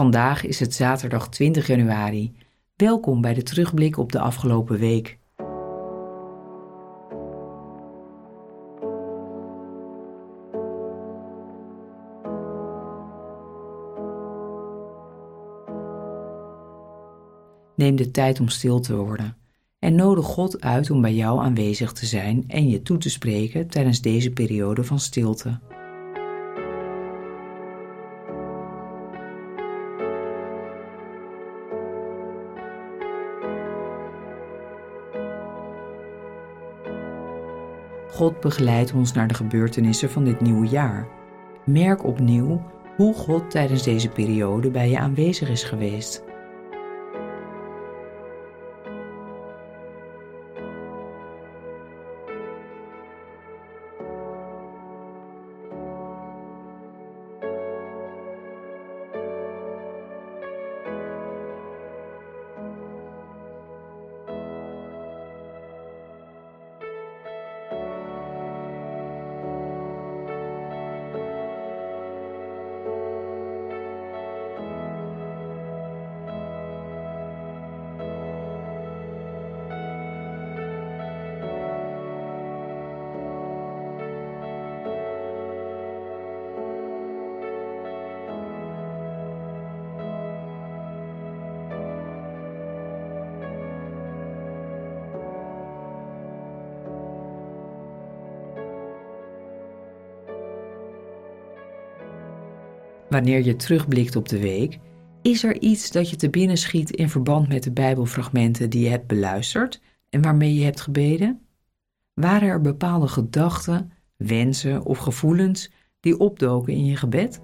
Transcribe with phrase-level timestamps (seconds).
[0.00, 2.32] Vandaag is het zaterdag 20 januari.
[2.76, 5.18] Welkom bij de terugblik op de afgelopen week.
[17.76, 19.36] Neem de tijd om stil te worden
[19.78, 23.68] en nodig God uit om bij jou aanwezig te zijn en je toe te spreken
[23.68, 25.58] tijdens deze periode van stilte.
[38.20, 41.08] God begeleidt ons naar de gebeurtenissen van dit nieuwe jaar.
[41.64, 42.62] Merk opnieuw
[42.96, 46.24] hoe God tijdens deze periode bij je aanwezig is geweest.
[103.10, 104.78] Wanneer je terugblikt op de week,
[105.22, 108.88] is er iets dat je te binnen schiet in verband met de Bijbelfragmenten die je
[108.88, 109.80] hebt beluisterd
[110.10, 111.40] en waarmee je hebt gebeden?
[112.14, 117.40] Waren er bepaalde gedachten, wensen of gevoelens die opdoken in je gebed?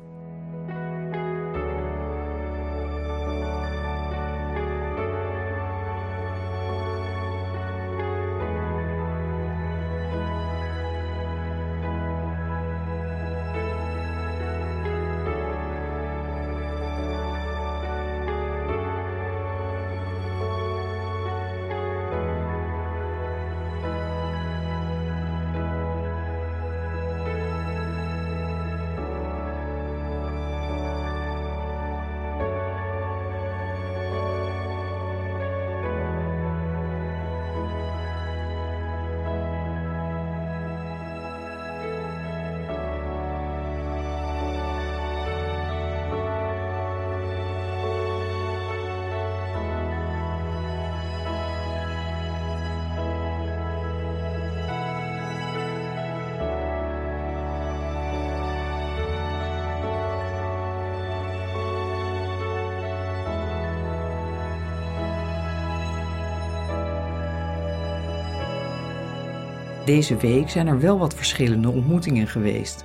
[69.87, 72.85] Deze week zijn er wel wat verschillende ontmoetingen geweest.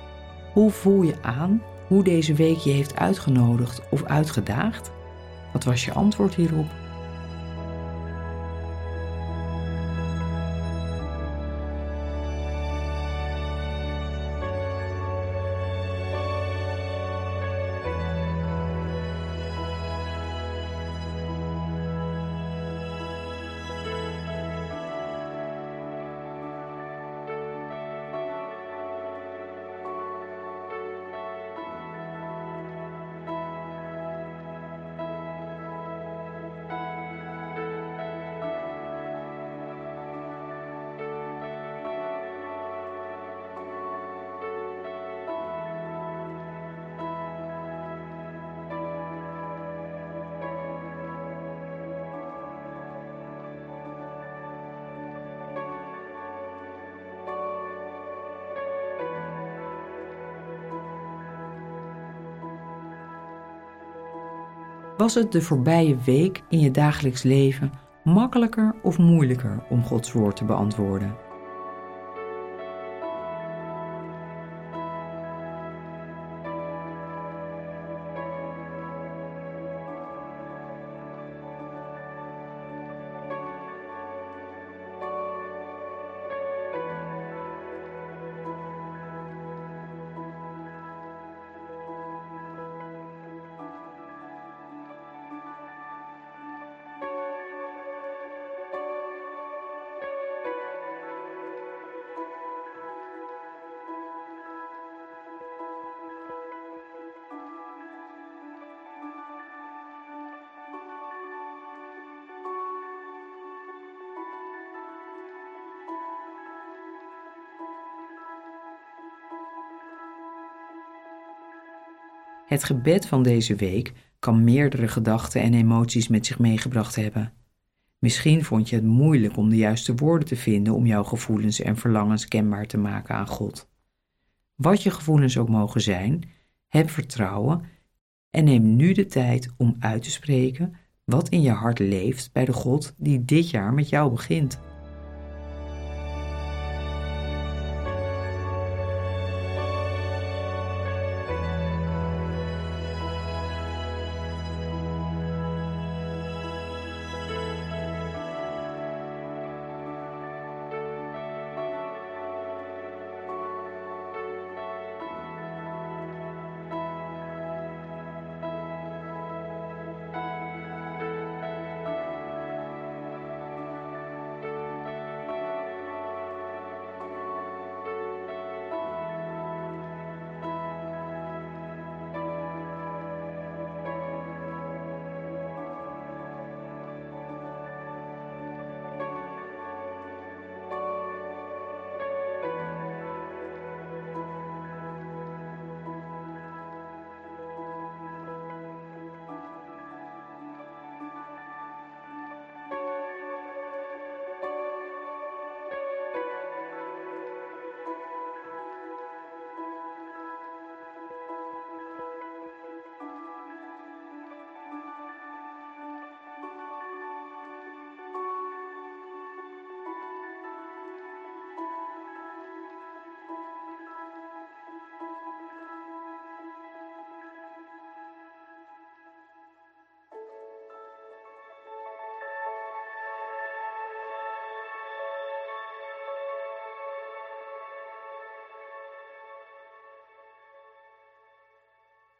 [0.52, 4.90] Hoe voel je aan hoe deze week je heeft uitgenodigd of uitgedaagd?
[5.52, 6.66] Wat was je antwoord hierop?
[65.02, 67.72] Was het de voorbije week in je dagelijks leven
[68.04, 71.16] makkelijker of moeilijker om Gods woord te beantwoorden?
[122.52, 127.32] Het gebed van deze week kan meerdere gedachten en emoties met zich meegebracht hebben.
[127.98, 131.76] Misschien vond je het moeilijk om de juiste woorden te vinden om jouw gevoelens en
[131.76, 133.68] verlangens kenbaar te maken aan God.
[134.54, 136.22] Wat je gevoelens ook mogen zijn,
[136.68, 137.62] heb vertrouwen
[138.30, 142.44] en neem nu de tijd om uit te spreken wat in je hart leeft bij
[142.44, 144.60] de God die dit jaar met jou begint.